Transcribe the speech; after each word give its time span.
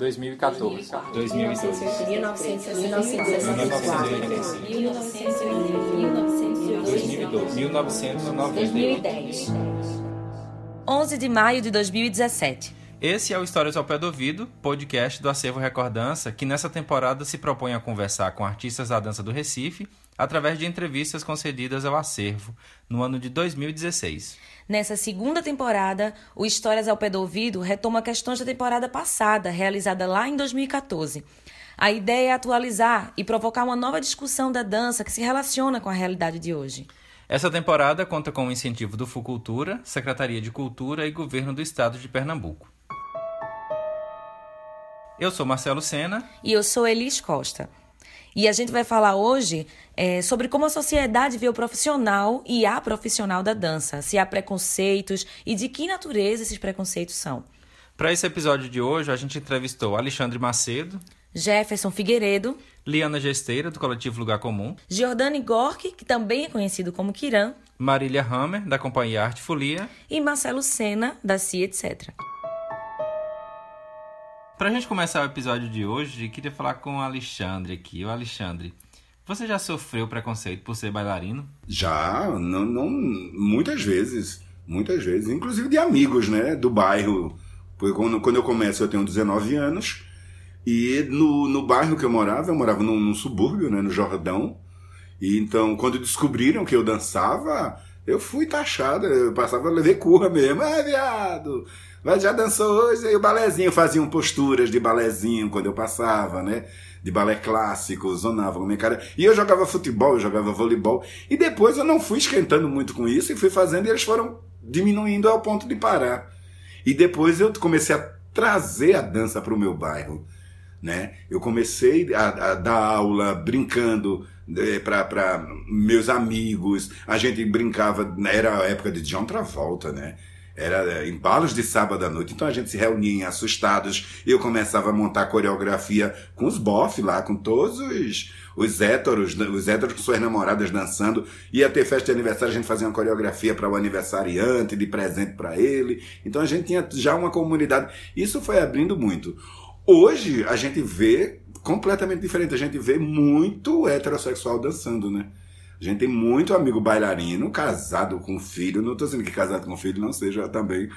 2014. 0.00 0.90
2012. 1.12 1.60
1910. 7.54 9.52
11 10.86 11.18
de 11.18 11.28
maio 11.28 11.60
de 11.62 11.70
2017. 11.70 12.79
Esse 13.02 13.32
é 13.32 13.38
o 13.38 13.42
Histórias 13.42 13.78
ao 13.78 13.84
Pé 13.84 13.96
do 13.96 14.08
Ouvido, 14.08 14.46
podcast 14.60 15.22
do 15.22 15.30
Acervo 15.30 15.58
Recordança, 15.58 16.30
que 16.30 16.44
nessa 16.44 16.68
temporada 16.68 17.24
se 17.24 17.38
propõe 17.38 17.72
a 17.72 17.80
conversar 17.80 18.32
com 18.32 18.44
artistas 18.44 18.90
da 18.90 19.00
dança 19.00 19.22
do 19.22 19.30
Recife 19.32 19.88
através 20.18 20.58
de 20.58 20.66
entrevistas 20.66 21.24
concedidas 21.24 21.86
ao 21.86 21.96
Acervo 21.96 22.54
no 22.90 23.02
ano 23.02 23.18
de 23.18 23.30
2016. 23.30 24.36
Nessa 24.68 24.98
segunda 24.98 25.42
temporada, 25.42 26.12
o 26.36 26.44
Histórias 26.44 26.88
ao 26.88 26.96
Pé 26.98 27.08
do 27.08 27.20
Ouvido 27.20 27.60
retoma 27.60 28.02
questões 28.02 28.38
da 28.38 28.44
temporada 28.44 28.86
passada, 28.86 29.48
realizada 29.48 30.06
lá 30.06 30.28
em 30.28 30.36
2014. 30.36 31.24
A 31.78 31.90
ideia 31.90 32.28
é 32.28 32.32
atualizar 32.34 33.14
e 33.16 33.24
provocar 33.24 33.64
uma 33.64 33.76
nova 33.76 33.98
discussão 33.98 34.52
da 34.52 34.62
dança 34.62 35.02
que 35.02 35.10
se 35.10 35.22
relaciona 35.22 35.80
com 35.80 35.88
a 35.88 35.94
realidade 35.94 36.38
de 36.38 36.54
hoje. 36.54 36.86
Essa 37.26 37.50
temporada 37.50 38.04
conta 38.04 38.30
com 38.30 38.48
o 38.48 38.52
incentivo 38.52 38.94
do 38.94 39.06
Fucultura, 39.06 39.80
Secretaria 39.84 40.40
de 40.42 40.50
Cultura 40.50 41.06
e 41.06 41.10
Governo 41.10 41.54
do 41.54 41.62
Estado 41.62 41.98
de 41.98 42.06
Pernambuco. 42.06 42.69
Eu 45.20 45.30
sou 45.30 45.44
Marcelo 45.44 45.82
Sena. 45.82 46.26
E 46.42 46.50
eu 46.50 46.62
sou 46.62 46.88
Elis 46.88 47.20
Costa. 47.20 47.68
E 48.34 48.48
a 48.48 48.52
gente 48.52 48.72
vai 48.72 48.84
falar 48.84 49.16
hoje 49.16 49.66
é, 49.94 50.22
sobre 50.22 50.48
como 50.48 50.64
a 50.64 50.70
sociedade 50.70 51.36
vê 51.36 51.46
o 51.46 51.52
profissional 51.52 52.42
e 52.46 52.64
a 52.64 52.80
profissional 52.80 53.42
da 53.42 53.52
dança, 53.52 54.00
se 54.00 54.16
há 54.16 54.24
preconceitos 54.24 55.26
e 55.44 55.54
de 55.54 55.68
que 55.68 55.86
natureza 55.86 56.42
esses 56.42 56.56
preconceitos 56.56 57.16
são. 57.16 57.44
Para 57.98 58.10
esse 58.10 58.26
episódio 58.26 58.70
de 58.70 58.80
hoje, 58.80 59.12
a 59.12 59.16
gente 59.16 59.36
entrevistou 59.36 59.94
Alexandre 59.94 60.38
Macedo, 60.38 60.98
Jefferson 61.34 61.90
Figueiredo, 61.90 62.56
Liana 62.86 63.20
Gesteira, 63.20 63.70
do 63.70 63.78
coletivo 63.78 64.20
Lugar 64.20 64.38
Comum, 64.38 64.74
Giordani 64.88 65.42
Gork, 65.42 65.92
que 65.92 66.04
também 66.04 66.46
é 66.46 66.48
conhecido 66.48 66.94
como 66.94 67.12
Kiran, 67.12 67.52
Marília 67.76 68.22
Hammer, 68.22 68.66
da 68.66 68.78
companhia 68.78 69.24
Arte 69.24 69.42
Folia, 69.42 69.86
e 70.08 70.18
Marcelo 70.18 70.62
Sena, 70.62 71.18
da 71.22 71.36
CIA, 71.36 71.66
etc. 71.66 72.08
Pra 74.60 74.68
gente 74.68 74.86
começar 74.86 75.22
o 75.22 75.24
episódio 75.24 75.70
de 75.70 75.86
hoje, 75.86 76.28
queria 76.28 76.50
falar 76.50 76.74
com 76.74 76.98
o 76.98 77.00
Alexandre 77.00 77.72
aqui. 77.72 78.04
O 78.04 78.10
Alexandre, 78.10 78.74
você 79.24 79.46
já 79.46 79.58
sofreu 79.58 80.06
preconceito 80.06 80.62
por 80.62 80.76
ser 80.76 80.90
bailarino? 80.90 81.48
Já, 81.66 82.28
não, 82.38 82.66
não, 82.66 82.90
muitas 82.90 83.82
vezes. 83.82 84.44
Muitas 84.66 85.02
vezes. 85.02 85.30
Inclusive 85.30 85.66
de 85.66 85.78
amigos, 85.78 86.28
né? 86.28 86.54
Do 86.54 86.68
bairro. 86.68 87.38
Porque 87.78 87.96
quando, 87.96 88.20
quando 88.20 88.36
eu 88.36 88.42
começo, 88.42 88.82
eu 88.82 88.88
tenho 88.88 89.02
19 89.02 89.56
anos. 89.56 90.02
E 90.66 91.06
no, 91.08 91.48
no 91.48 91.66
bairro 91.66 91.96
que 91.96 92.04
eu 92.04 92.10
morava, 92.10 92.50
eu 92.50 92.54
morava 92.54 92.82
num, 92.82 93.00
num 93.00 93.14
subúrbio, 93.14 93.70
né? 93.70 93.80
No 93.80 93.90
Jordão. 93.90 94.58
E 95.18 95.38
então, 95.38 95.74
quando 95.74 95.98
descobriram 95.98 96.66
que 96.66 96.76
eu 96.76 96.84
dançava, 96.84 97.80
eu 98.06 98.18
fui 98.18 98.46
taxada. 98.46 99.06
Eu 99.06 99.32
passava, 99.32 99.70
levei 99.70 99.94
curra 99.94 100.28
mesmo. 100.28 100.62
Ah, 100.62 100.82
viado! 100.82 101.66
Mas 102.02 102.22
já 102.22 102.32
dançou 102.32 102.84
hoje? 102.84 103.06
E 103.06 103.14
o 103.14 103.20
balézinho 103.20 103.70
faziam 103.70 104.08
posturas 104.08 104.70
de 104.70 104.80
balézinho 104.80 105.50
quando 105.50 105.66
eu 105.66 105.72
passava, 105.72 106.42
né? 106.42 106.64
De 107.02 107.10
balé 107.10 107.34
clássico, 107.34 108.14
zonava 108.16 108.58
com 108.58 108.64
minha 108.64 108.78
cara. 108.78 109.02
E 109.16 109.24
eu 109.24 109.34
jogava 109.34 109.66
futebol, 109.66 110.14
eu 110.14 110.20
jogava 110.20 110.50
voleibol. 110.52 111.04
E 111.28 111.36
depois 111.36 111.76
eu 111.76 111.84
não 111.84 112.00
fui 112.00 112.18
esquentando 112.18 112.68
muito 112.68 112.94
com 112.94 113.06
isso 113.06 113.32
e 113.32 113.36
fui 113.36 113.50
fazendo 113.50 113.86
e 113.86 113.90
eles 113.90 114.02
foram 114.02 114.38
diminuindo 114.62 115.28
ao 115.28 115.40
ponto 115.40 115.68
de 115.68 115.76
parar. 115.76 116.30
E 116.84 116.94
depois 116.94 117.40
eu 117.40 117.52
comecei 117.58 117.94
a 117.94 118.10
trazer 118.32 118.96
a 118.96 119.02
dança 119.02 119.40
para 119.40 119.54
o 119.54 119.58
meu 119.58 119.74
bairro. 119.74 120.26
Né? 120.82 121.12
Eu 121.30 121.40
comecei 121.40 122.14
a, 122.14 122.52
a 122.52 122.54
dar 122.54 122.72
aula 122.72 123.34
brincando 123.34 124.26
né, 124.46 124.78
para 124.78 125.46
meus 125.68 126.08
amigos. 126.08 126.90
A 127.06 127.18
gente 127.18 127.44
brincava, 127.44 128.16
era 128.26 128.62
a 128.62 128.68
época 128.68 128.90
de 128.90 129.02
John 129.02 129.24
Travolta, 129.24 129.92
né? 129.92 130.16
Era 130.56 131.06
em 131.08 131.16
balos 131.16 131.54
de 131.54 131.62
sábado 131.62 132.04
à 132.04 132.10
noite. 132.10 132.34
Então 132.34 132.46
a 132.46 132.50
gente 132.50 132.68
se 132.68 132.76
reunia 132.76 133.12
em 133.12 133.24
assustados. 133.24 134.22
Eu 134.26 134.38
começava 134.38 134.90
a 134.90 134.92
montar 134.92 135.26
coreografia 135.26 136.14
com 136.34 136.44
os 136.44 136.58
bof 136.58 137.00
lá, 137.00 137.22
com 137.22 137.34
todos 137.34 137.78
os, 137.78 138.34
os 138.54 138.80
héteros, 138.80 139.34
os 139.38 139.68
héteros 139.68 139.94
com 139.94 140.02
suas 140.02 140.20
namoradas 140.20 140.70
dançando. 140.70 141.24
Ia 141.50 141.70
ter 141.70 141.86
festa 141.86 142.06
de 142.06 142.12
aniversário, 142.12 142.48
a 142.48 142.54
gente 142.54 142.66
fazia 142.66 142.86
uma 142.86 142.92
coreografia 142.92 143.54
para 143.54 143.70
o 143.70 143.74
aniversariante, 143.76 144.76
de 144.76 144.86
presente 144.86 145.32
para 145.32 145.56
ele. 145.56 146.02
Então 146.26 146.42
a 146.42 146.46
gente 146.46 146.64
tinha 146.64 146.86
já 146.92 147.14
uma 147.14 147.30
comunidade. 147.30 147.94
Isso 148.14 148.40
foi 148.42 148.58
abrindo 148.58 148.96
muito. 148.98 149.36
Hoje 149.92 150.44
a 150.44 150.54
gente 150.54 150.80
vê 150.80 151.40
completamente 151.64 152.20
diferente. 152.20 152.54
A 152.54 152.56
gente 152.56 152.78
vê 152.78 152.96
muito 152.96 153.88
heterossexual 153.88 154.60
dançando, 154.60 155.10
né? 155.10 155.26
A 155.80 155.82
gente 155.82 155.98
tem 155.98 156.06
muito 156.06 156.54
amigo 156.54 156.80
bailarino, 156.80 157.50
casado 157.50 158.20
com 158.20 158.38
filho. 158.38 158.82
Não 158.82 158.92
estou 158.92 159.08
dizendo 159.08 159.24
que 159.24 159.32
casado 159.32 159.66
com 159.66 159.76
filho 159.76 160.00
não 160.00 160.12
seja 160.12 160.48
também 160.48 160.88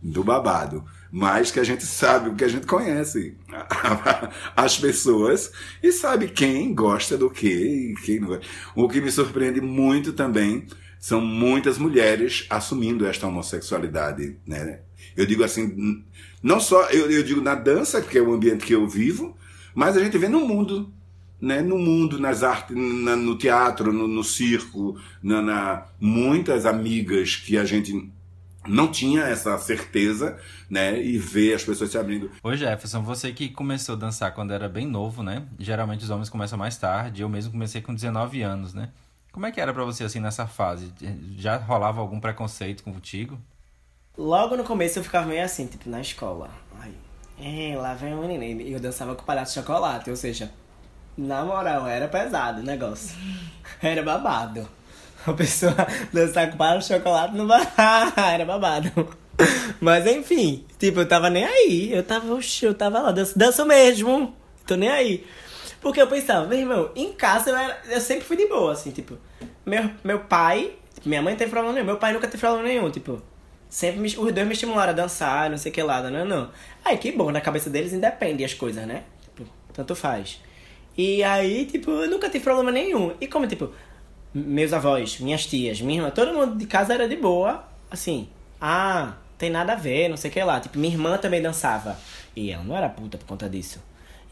do 0.00 0.22
babado, 0.22 0.84
mas 1.10 1.50
que 1.50 1.58
a 1.58 1.64
gente 1.64 1.84
sabe, 1.84 2.36
que 2.36 2.44
a 2.44 2.48
gente 2.48 2.68
conhece 2.68 3.36
as 4.54 4.78
pessoas 4.78 5.50
e 5.82 5.90
sabe 5.90 6.28
quem 6.28 6.72
gosta 6.72 7.18
do 7.18 7.28
que 7.28 7.48
e 7.48 7.94
quem 8.04 8.20
não 8.20 8.28
gosta. 8.28 8.46
O 8.76 8.88
que 8.88 9.00
me 9.00 9.10
surpreende 9.10 9.60
muito 9.60 10.12
também 10.12 10.68
são 11.00 11.20
muitas 11.20 11.78
mulheres 11.78 12.46
assumindo 12.48 13.06
esta 13.06 13.26
homossexualidade, 13.26 14.36
né? 14.46 14.82
Eu 15.16 15.26
digo 15.26 15.42
assim, 15.42 16.04
não 16.46 16.60
só 16.60 16.88
eu, 16.90 17.10
eu 17.10 17.22
digo 17.22 17.40
na 17.40 17.54
dança, 17.54 18.00
que 18.00 18.16
é 18.16 18.22
o 18.22 18.32
ambiente 18.32 18.64
que 18.64 18.74
eu 18.74 18.86
vivo, 18.88 19.36
mas 19.74 19.96
a 19.96 20.02
gente 20.02 20.16
vê 20.16 20.28
no 20.28 20.46
mundo 20.46 20.92
né, 21.40 21.60
no 21.60 21.78
mundo, 21.78 22.18
nas 22.18 22.42
artes, 22.42 22.74
na, 22.76 23.14
no 23.14 23.36
teatro, 23.36 23.92
no, 23.92 24.08
no 24.08 24.24
circo, 24.24 24.98
na, 25.22 25.42
na, 25.42 25.86
muitas 26.00 26.64
amigas 26.64 27.36
que 27.36 27.58
a 27.58 27.64
gente 27.64 28.10
não 28.66 28.90
tinha 28.90 29.22
essa 29.22 29.56
certeza, 29.58 30.38
né, 30.68 31.00
e 31.00 31.18
ver 31.18 31.54
as 31.54 31.62
pessoas 31.62 31.90
se 31.90 31.98
abrindo. 31.98 32.30
Ô 32.42 32.54
Jefferson, 32.56 33.02
você 33.02 33.32
que 33.32 33.48
começou 33.48 33.94
a 33.94 33.98
dançar 33.98 34.32
quando 34.34 34.52
era 34.52 34.68
bem 34.68 34.86
novo, 34.86 35.22
né? 35.22 35.44
Geralmente 35.58 36.02
os 36.02 36.10
homens 36.10 36.28
começam 36.28 36.58
mais 36.58 36.76
tarde, 36.76 37.22
eu 37.22 37.28
mesmo 37.28 37.52
comecei 37.52 37.80
com 37.80 37.94
19 37.94 38.42
anos, 38.42 38.74
né? 38.74 38.88
Como 39.30 39.46
é 39.46 39.52
que 39.52 39.60
era 39.60 39.72
para 39.72 39.84
você 39.84 40.02
assim 40.02 40.18
nessa 40.18 40.46
fase? 40.46 40.92
Já 41.36 41.58
rolava 41.58 42.00
algum 42.00 42.18
preconceito 42.18 42.82
contigo? 42.82 43.38
Logo 44.16 44.56
no 44.56 44.64
começo 44.64 44.98
eu 44.98 45.04
ficava 45.04 45.26
meio 45.26 45.44
assim, 45.44 45.66
tipo, 45.66 45.90
na 45.90 46.00
escola. 46.00 46.48
Ai, 46.80 46.92
é, 47.38 47.76
lá 47.76 47.94
vem 47.94 48.14
o 48.14 48.18
menino. 48.18 48.62
E 48.62 48.72
eu 48.72 48.80
dançava 48.80 49.14
com 49.14 49.24
palhaço 49.24 49.54
de 49.54 49.60
chocolate, 49.60 50.08
ou 50.08 50.16
seja, 50.16 50.50
na 51.16 51.44
moral, 51.44 51.86
era 51.86 52.08
pesado 52.08 52.60
o 52.60 52.64
negócio. 52.64 53.16
Era 53.82 54.02
babado. 54.02 54.66
A 55.26 55.32
pessoa 55.32 55.74
dançar 56.12 56.50
com 56.50 56.56
para 56.56 56.78
o 56.78 56.82
chocolate 56.82 57.34
no 57.34 57.46
bar. 57.46 57.66
era 58.16 58.44
babado. 58.44 59.08
Mas 59.80 60.06
enfim, 60.06 60.64
tipo, 60.78 61.00
eu 61.00 61.08
tava 61.08 61.28
nem 61.28 61.44
aí. 61.44 61.92
Eu 61.92 62.02
tava, 62.02 62.32
oxi, 62.32 62.64
eu 62.64 62.74
tava 62.74 63.00
lá, 63.00 63.12
danço, 63.12 63.36
danço 63.36 63.66
mesmo. 63.66 64.34
Tô 64.66 64.76
nem 64.76 64.88
aí. 64.88 65.26
Porque 65.80 66.00
eu 66.00 66.06
pensava, 66.06 66.46
meu 66.46 66.58
irmão, 66.58 66.90
em 66.94 67.12
casa 67.12 67.50
eu, 67.50 67.56
era, 67.56 67.78
eu 67.90 68.00
sempre 68.00 68.24
fui 68.24 68.36
de 68.36 68.46
boa, 68.46 68.72
assim, 68.72 68.90
tipo, 68.90 69.18
meu, 69.64 69.90
meu 70.02 70.20
pai, 70.20 70.72
minha 71.04 71.20
mãe 71.20 71.34
não 71.34 71.38
teve 71.38 71.50
problema 71.50 71.74
nenhum, 71.74 71.86
meu 71.86 71.96
pai 71.96 72.12
nunca 72.12 72.26
teve 72.26 72.40
problema 72.40 72.66
nenhum, 72.66 72.90
tipo, 72.90 73.22
sempre 73.68 74.00
me, 74.00 74.08
os 74.08 74.32
dois 74.32 74.46
me 74.46 74.52
estimularam 74.52 74.90
a 74.90 74.94
dançar, 74.94 75.50
não 75.50 75.58
sei 75.58 75.70
o 75.70 75.74
que 75.74 75.82
lá, 75.82 76.02
não, 76.10 76.24
não. 76.24 76.50
Aí 76.84 76.96
que 76.96 77.12
bom, 77.12 77.30
na 77.30 77.40
cabeça 77.40 77.68
deles 77.70 77.92
independe 77.92 78.44
as 78.44 78.54
coisas, 78.54 78.86
né? 78.86 79.02
Tipo, 79.22 79.48
tanto 79.72 79.94
faz. 79.94 80.40
E 80.96 81.22
aí, 81.22 81.66
tipo, 81.66 81.90
eu 81.90 82.10
nunca 82.10 82.28
tive 82.30 82.44
problema 82.44 82.72
nenhum. 82.72 83.12
E 83.20 83.26
como, 83.26 83.46
tipo, 83.46 83.70
meus 84.32 84.72
avós, 84.72 85.18
minhas 85.20 85.44
tias, 85.46 85.80
minha 85.80 85.98
irmã, 85.98 86.10
todo 86.10 86.32
mundo 86.32 86.56
de 86.56 86.66
casa 86.66 86.94
era 86.94 87.08
de 87.08 87.16
boa, 87.16 87.64
assim, 87.90 88.28
ah, 88.60 89.14
tem 89.36 89.50
nada 89.50 89.74
a 89.74 89.76
ver, 89.76 90.08
não 90.08 90.16
sei 90.16 90.30
o 90.30 90.32
que 90.32 90.42
lá. 90.42 90.60
Tipo, 90.60 90.78
minha 90.78 90.92
irmã 90.92 91.18
também 91.18 91.42
dançava. 91.42 91.98
E 92.34 92.50
ela 92.50 92.64
não 92.64 92.76
era 92.76 92.88
puta 92.88 93.18
por 93.18 93.26
conta 93.26 93.48
disso. 93.48 93.82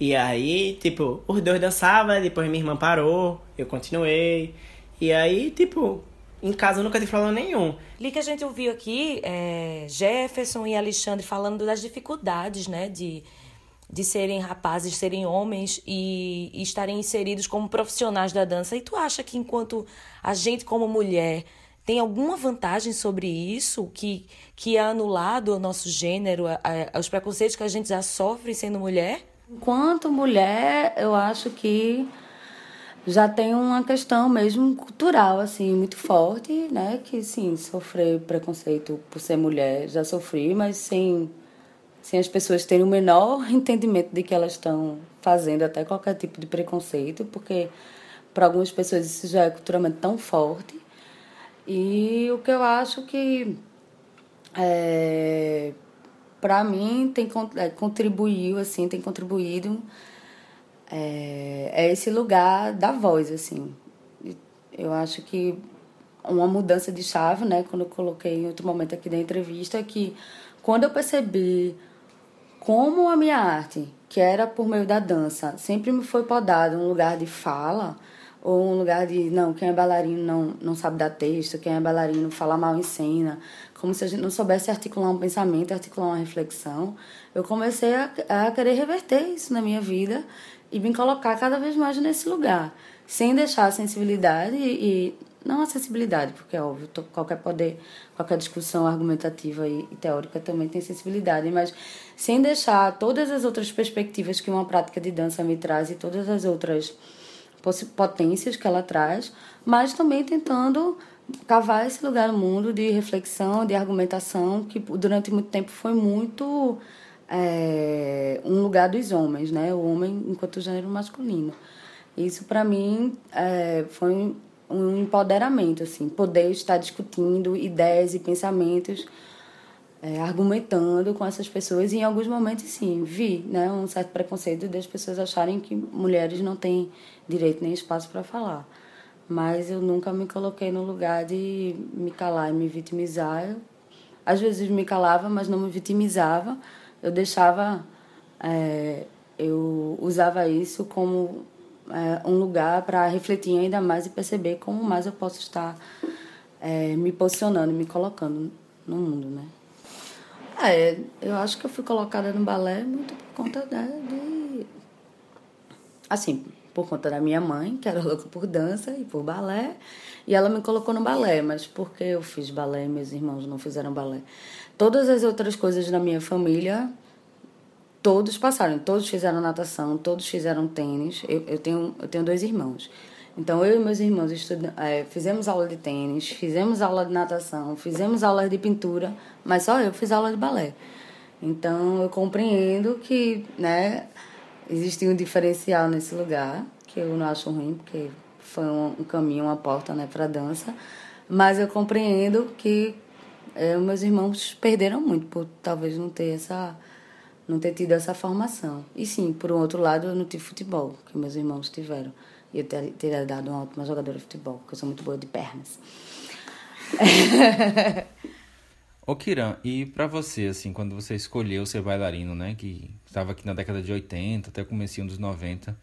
E 0.00 0.14
aí, 0.16 0.78
tipo, 0.80 1.22
os 1.26 1.40
dois 1.40 1.60
dançavam, 1.60 2.20
depois 2.20 2.48
minha 2.48 2.60
irmã 2.62 2.76
parou, 2.76 3.40
eu 3.56 3.66
continuei. 3.66 4.54
E 5.00 5.12
aí, 5.12 5.50
tipo, 5.50 6.02
em 6.44 6.52
casa 6.52 6.80
eu 6.80 6.84
nunca 6.84 7.00
tive 7.00 7.10
problema 7.10 7.32
nenhum. 7.32 7.74
Li 7.98 8.12
que 8.12 8.18
a 8.18 8.22
gente 8.22 8.44
ouviu 8.44 8.70
aqui 8.70 9.20
é, 9.22 9.86
Jefferson 9.88 10.66
e 10.66 10.76
Alexandre 10.76 11.24
falando 11.24 11.64
das 11.64 11.80
dificuldades, 11.80 12.68
né, 12.68 12.88
de 12.88 13.24
de 13.90 14.02
serem 14.02 14.40
rapazes, 14.40 14.96
serem 14.96 15.24
homens 15.24 15.80
e, 15.86 16.50
e, 16.52 16.62
estarem 16.62 16.98
inseridos 16.98 17.46
como 17.46 17.68
profissionais 17.68 18.32
da 18.32 18.44
dança. 18.44 18.74
E 18.74 18.80
tu 18.80 18.96
acha 18.96 19.22
que 19.22 19.38
enquanto 19.38 19.86
a 20.22 20.34
gente 20.34 20.64
como 20.64 20.88
mulher 20.88 21.44
tem 21.86 22.00
alguma 22.00 22.36
vantagem 22.36 22.92
sobre 22.92 23.28
isso 23.28 23.88
que, 23.94 24.26
que 24.56 24.76
é 24.76 24.80
anulado 24.80 25.54
o 25.54 25.58
nosso 25.60 25.88
gênero, 25.88 26.46
a, 26.46 26.58
a, 26.92 26.98
os 26.98 27.08
preconceitos 27.08 27.54
que 27.54 27.62
a 27.62 27.68
gente 27.68 27.88
já 27.88 28.02
sofre 28.02 28.54
sendo 28.54 28.80
mulher? 28.80 29.20
Enquanto 29.48 30.10
mulher, 30.10 30.94
eu 30.96 31.14
acho 31.14 31.50
que 31.50 32.08
já 33.06 33.28
tem 33.28 33.54
uma 33.54 33.84
questão 33.84 34.28
mesmo 34.28 34.74
cultural 34.74 35.38
assim 35.40 35.74
muito 35.74 35.96
forte, 35.96 36.52
né? 36.70 37.00
Que 37.04 37.22
sim, 37.22 37.56
sofrer 37.56 38.20
preconceito 38.20 38.98
por 39.10 39.20
ser 39.20 39.36
mulher 39.36 39.88
já 39.88 40.04
sofri, 40.04 40.54
mas 40.54 40.76
sem 40.76 41.30
sem 42.02 42.20
as 42.20 42.28
pessoas 42.28 42.66
terem 42.66 42.84
o 42.84 42.86
menor 42.86 43.48
entendimento 43.50 44.10
de 44.12 44.22
que 44.22 44.34
elas 44.34 44.52
estão 44.52 44.98
fazendo 45.22 45.62
até 45.62 45.84
qualquer 45.84 46.14
tipo 46.14 46.40
de 46.40 46.46
preconceito, 46.46 47.24
porque 47.26 47.68
para 48.34 48.46
algumas 48.46 48.70
pessoas 48.70 49.06
isso 49.06 49.26
já 49.28 49.44
é 49.44 49.50
culturalmente 49.50 49.98
tão 50.00 50.18
forte. 50.18 50.78
E 51.66 52.30
o 52.32 52.38
que 52.38 52.50
eu 52.50 52.62
acho 52.62 53.02
que 53.02 53.56
é, 54.54 55.72
para 56.40 56.62
mim 56.62 57.10
tem 57.14 57.28
é, 57.56 57.70
contribuiu 57.70 58.58
assim, 58.58 58.88
tem 58.88 59.00
contribuído 59.00 59.82
é, 60.90 61.70
é 61.72 61.92
esse 61.92 62.10
lugar 62.10 62.72
da 62.72 62.92
voz 62.92 63.30
assim. 63.30 63.74
Eu 64.76 64.92
acho 64.92 65.22
que 65.22 65.58
uma 66.28 66.46
mudança 66.46 66.90
de 66.90 67.02
chave, 67.02 67.44
né, 67.44 67.64
quando 67.68 67.82
eu 67.82 67.88
coloquei 67.88 68.42
em 68.42 68.46
outro 68.46 68.66
momento 68.66 68.94
aqui 68.94 69.08
da 69.08 69.16
entrevista, 69.16 69.78
é 69.78 69.82
que 69.82 70.16
quando 70.62 70.84
eu 70.84 70.90
percebi 70.90 71.76
como 72.58 73.08
a 73.08 73.16
minha 73.16 73.36
arte, 73.36 73.86
que 74.08 74.20
era 74.20 74.46
por 74.46 74.66
meio 74.66 74.86
da 74.86 74.98
dança, 74.98 75.54
sempre 75.58 75.92
me 75.92 76.02
foi 76.02 76.24
podada 76.24 76.76
um 76.78 76.88
lugar 76.88 77.18
de 77.18 77.26
fala, 77.26 77.96
ou 78.42 78.72
um 78.72 78.78
lugar 78.78 79.06
de, 79.06 79.30
não, 79.30 79.54
quem 79.54 79.68
é 79.68 79.72
bailarino 79.72 80.22
não, 80.22 80.54
não 80.60 80.74
sabe 80.74 80.98
dar 80.98 81.10
texto, 81.10 81.58
quem 81.58 81.74
é 81.74 81.80
bailarino 81.80 82.30
fala 82.30 82.56
mal 82.56 82.76
em 82.76 82.82
cena, 82.82 83.38
como 83.80 83.94
se 83.94 84.04
a 84.04 84.06
gente 84.06 84.20
não 84.20 84.30
soubesse 84.30 84.70
articular 84.70 85.10
um 85.10 85.18
pensamento, 85.18 85.72
articular 85.72 86.08
uma 86.08 86.16
reflexão, 86.16 86.94
eu 87.34 87.42
comecei 87.42 87.94
a, 87.94 88.10
a 88.28 88.50
querer 88.50 88.74
reverter 88.74 89.22
isso 89.28 89.52
na 89.52 89.62
minha 89.62 89.80
vida 89.80 90.24
e 90.74 90.80
me 90.80 90.92
colocar 90.92 91.38
cada 91.38 91.56
vez 91.56 91.76
mais 91.76 91.96
nesse 91.98 92.28
lugar, 92.28 92.74
sem 93.06 93.32
deixar 93.32 93.66
a 93.66 93.70
sensibilidade 93.70 94.56
e, 94.56 94.84
e 94.84 95.18
não 95.44 95.62
a 95.62 95.66
sensibilidade, 95.66 96.32
porque 96.32 96.56
é 96.56 96.60
óbvio, 96.60 96.88
qualquer 97.12 97.36
poder, 97.36 97.78
qualquer 98.16 98.36
discussão 98.36 98.84
argumentativa 98.84 99.68
e, 99.68 99.84
teórica 100.00 100.40
também 100.40 100.66
tem 100.66 100.80
sensibilidade, 100.80 101.48
mas 101.52 101.72
sem 102.16 102.42
deixar 102.42 102.98
todas 102.98 103.30
as 103.30 103.44
outras 103.44 103.70
perspectivas 103.70 104.40
que 104.40 104.50
uma 104.50 104.64
prática 104.64 105.00
de 105.00 105.12
dança 105.12 105.44
me 105.44 105.56
traz 105.56 105.90
e 105.92 105.94
todas 105.94 106.28
as 106.28 106.44
outras 106.44 106.92
potências 107.94 108.56
que 108.56 108.66
ela 108.66 108.82
traz, 108.82 109.32
mas 109.64 109.92
também 109.92 110.24
tentando 110.24 110.98
cavar 111.46 111.86
esse 111.86 112.04
lugar 112.04 112.32
no 112.32 112.36
mundo 112.36 112.72
de 112.72 112.90
reflexão, 112.90 113.64
de 113.64 113.76
argumentação, 113.76 114.64
que 114.64 114.80
durante 114.80 115.30
muito 115.30 115.50
tempo 115.50 115.70
foi 115.70 115.94
muito 115.94 116.78
é, 117.36 118.40
um 118.44 118.62
lugar 118.62 118.88
dos 118.88 119.10
homens, 119.10 119.50
né? 119.50 119.74
O 119.74 119.82
homem 119.82 120.24
enquanto 120.28 120.60
gênero 120.60 120.86
masculino. 120.86 121.52
Isso 122.16 122.44
para 122.44 122.62
mim 122.62 123.14
é, 123.32 123.84
foi 123.90 124.36
um 124.70 124.96
empoderamento, 124.96 125.82
assim, 125.82 126.08
poder 126.08 126.48
estar 126.52 126.78
discutindo 126.78 127.56
ideias 127.56 128.14
e 128.14 128.20
pensamentos, 128.20 129.04
é, 130.00 130.20
argumentando 130.20 131.12
com 131.12 131.26
essas 131.26 131.48
pessoas. 131.48 131.92
E 131.92 131.96
em 131.96 132.04
alguns 132.04 132.28
momentos, 132.28 132.64
sim, 132.66 133.02
vi 133.02 133.44
né, 133.48 133.68
um 133.68 133.88
certo 133.88 134.10
preconceito 134.10 134.68
das 134.68 134.86
pessoas 134.86 135.18
acharem 135.18 135.58
que 135.58 135.74
mulheres 135.74 136.40
não 136.40 136.54
têm 136.54 136.92
direito 137.28 137.64
nem 137.64 137.72
espaço 137.72 138.08
para 138.10 138.22
falar. 138.22 138.68
Mas 139.28 139.70
eu 139.70 139.80
nunca 139.80 140.12
me 140.12 140.26
coloquei 140.26 140.70
no 140.70 140.84
lugar 140.84 141.24
de 141.24 141.74
me 141.92 142.12
calar 142.12 142.50
e 142.50 142.52
me 142.52 142.68
vitimizar. 142.68 143.56
Às 144.24 144.40
vezes 144.40 144.68
me 144.68 144.84
calava, 144.84 145.28
mas 145.28 145.48
não 145.48 145.58
me 145.58 145.70
vitimizava. 145.70 146.56
Eu 147.04 147.12
deixava. 147.12 147.84
É, 148.40 149.04
eu 149.38 149.98
usava 150.00 150.48
isso 150.48 150.86
como 150.86 151.44
é, 151.90 152.26
um 152.26 152.38
lugar 152.38 152.80
para 152.82 153.06
refletir 153.06 153.58
ainda 153.58 153.78
mais 153.80 154.06
e 154.06 154.10
perceber 154.10 154.56
como 154.56 154.82
mais 154.82 155.04
eu 155.04 155.12
posso 155.12 155.38
estar 155.38 155.76
é, 156.60 156.96
me 156.96 157.12
posicionando, 157.12 157.72
me 157.74 157.84
colocando 157.84 158.50
no 158.86 158.96
mundo, 158.96 159.28
né? 159.28 159.44
É, 160.62 160.98
eu 161.20 161.34
acho 161.34 161.58
que 161.58 161.66
eu 161.66 161.70
fui 161.70 161.84
colocada 161.84 162.32
no 162.32 162.42
balé 162.42 162.82
muito 162.84 163.12
por 163.12 163.44
conta 163.44 163.66
de... 163.66 164.64
Assim, 166.08 166.42
por 166.74 166.88
conta 166.88 167.08
da 167.08 167.20
minha 167.20 167.40
mãe, 167.40 167.76
que 167.76 167.88
era 167.88 168.02
louca 168.02 168.24
por 168.28 168.46
dança 168.46 168.90
e 168.90 169.04
por 169.04 169.22
balé, 169.22 169.76
e 170.26 170.34
ela 170.34 170.48
me 170.48 170.60
colocou 170.60 170.92
no 170.92 171.02
balé, 171.02 171.40
mas 171.40 171.66
porque 171.66 172.04
eu 172.04 172.22
fiz 172.22 172.50
balé 172.50 172.84
e 172.84 172.88
meus 172.88 173.12
irmãos 173.12 173.46
não 173.46 173.58
fizeram 173.58 173.92
balé? 173.92 174.20
Todas 174.76 175.08
as 175.08 175.22
outras 175.22 175.54
coisas 175.54 175.88
da 175.90 176.00
minha 176.00 176.20
família 176.20 176.90
todos 178.02 178.36
passaram, 178.36 178.78
todos 178.78 179.08
fizeram 179.08 179.40
natação, 179.40 179.96
todos 179.96 180.28
fizeram 180.28 180.68
tênis. 180.68 181.22
Eu, 181.26 181.42
eu, 181.46 181.58
tenho, 181.58 181.94
eu 181.98 182.06
tenho 182.06 182.22
dois 182.22 182.42
irmãos. 182.42 182.90
Então, 183.36 183.64
eu 183.64 183.80
e 183.80 183.82
meus 183.82 183.98
irmãos 183.98 184.30
estudam, 184.30 184.72
é, 184.76 185.04
fizemos 185.04 185.48
aula 185.48 185.66
de 185.66 185.76
tênis, 185.76 186.28
fizemos 186.28 186.82
aula 186.82 187.06
de 187.06 187.12
natação, 187.12 187.74
fizemos 187.76 188.22
aula 188.22 188.46
de 188.48 188.58
pintura, 188.58 189.12
mas 189.42 189.62
só 189.62 189.80
eu 189.80 189.92
fiz 189.92 190.12
aula 190.12 190.30
de 190.30 190.36
balé. 190.36 190.74
Então, 191.42 192.02
eu 192.02 192.10
compreendo 192.10 193.00
que 193.02 193.46
né, 193.58 194.06
existe 194.68 195.06
um 195.06 195.14
diferencial 195.14 195.88
nesse 195.88 196.14
lugar, 196.14 196.64
que 196.86 197.00
eu 197.00 197.16
não 197.16 197.26
acho 197.26 197.50
ruim, 197.50 197.74
porque 197.74 198.10
foi 198.38 198.64
um, 198.64 199.04
caminho, 199.08 199.44
uma 199.44 199.56
porta 199.56 199.94
né, 199.94 200.08
para 200.10 200.26
dança. 200.26 200.74
Mas 201.28 201.58
eu 201.58 201.66
compreendo 201.68 202.52
que 202.56 202.94
é, 203.54 203.76
meus 203.76 204.02
irmãos 204.02 204.54
perderam 204.60 205.00
muito 205.00 205.26
por 205.26 205.46
talvez 205.62 205.96
não 205.96 206.08
ter 206.08 206.34
essa 206.34 206.76
não 207.46 207.58
ter 207.58 207.72
tido 207.72 207.92
essa 207.92 208.14
formação. 208.14 208.84
E 208.96 209.04
sim, 209.04 209.32
por 209.32 209.52
um 209.52 209.60
outro 209.60 209.78
lado, 209.80 210.06
eu 210.06 210.14
não 210.14 210.24
tive 210.24 210.42
futebol, 210.42 210.96
que 211.06 211.18
meus 211.18 211.36
irmãos 211.36 211.68
tiveram. 211.68 212.10
E 212.54 212.58
eu 212.60 212.64
ter, 212.64 212.92
teria 212.92 213.26
dado 213.26 213.50
uma 213.50 213.64
ótima 213.64 213.84
jogadora 213.84 214.16
de 214.16 214.24
futebol, 214.24 214.58
porque 214.58 214.74
eu 214.74 214.78
sou 214.78 214.86
muito 214.86 215.04
boa 215.04 215.18
de 215.18 215.26
pernas. 215.26 215.78
Ô 219.06 219.14
Kiran, 219.14 219.58
e 219.62 219.84
para 219.84 220.06
você, 220.06 220.46
assim, 220.46 220.72
quando 220.72 220.94
você 220.94 221.14
escolheu 221.14 221.66
ser 221.66 221.82
bailarino, 221.82 222.34
né, 222.34 222.54
que 222.54 222.90
estava 223.04 223.32
aqui 223.32 223.44
na 223.44 223.52
década 223.52 223.82
de 223.82 223.92
80 223.92 224.48
até 224.48 224.62
o 224.62 224.64
começo 224.64 225.04
dos 225.04 225.18
90, 225.18 225.76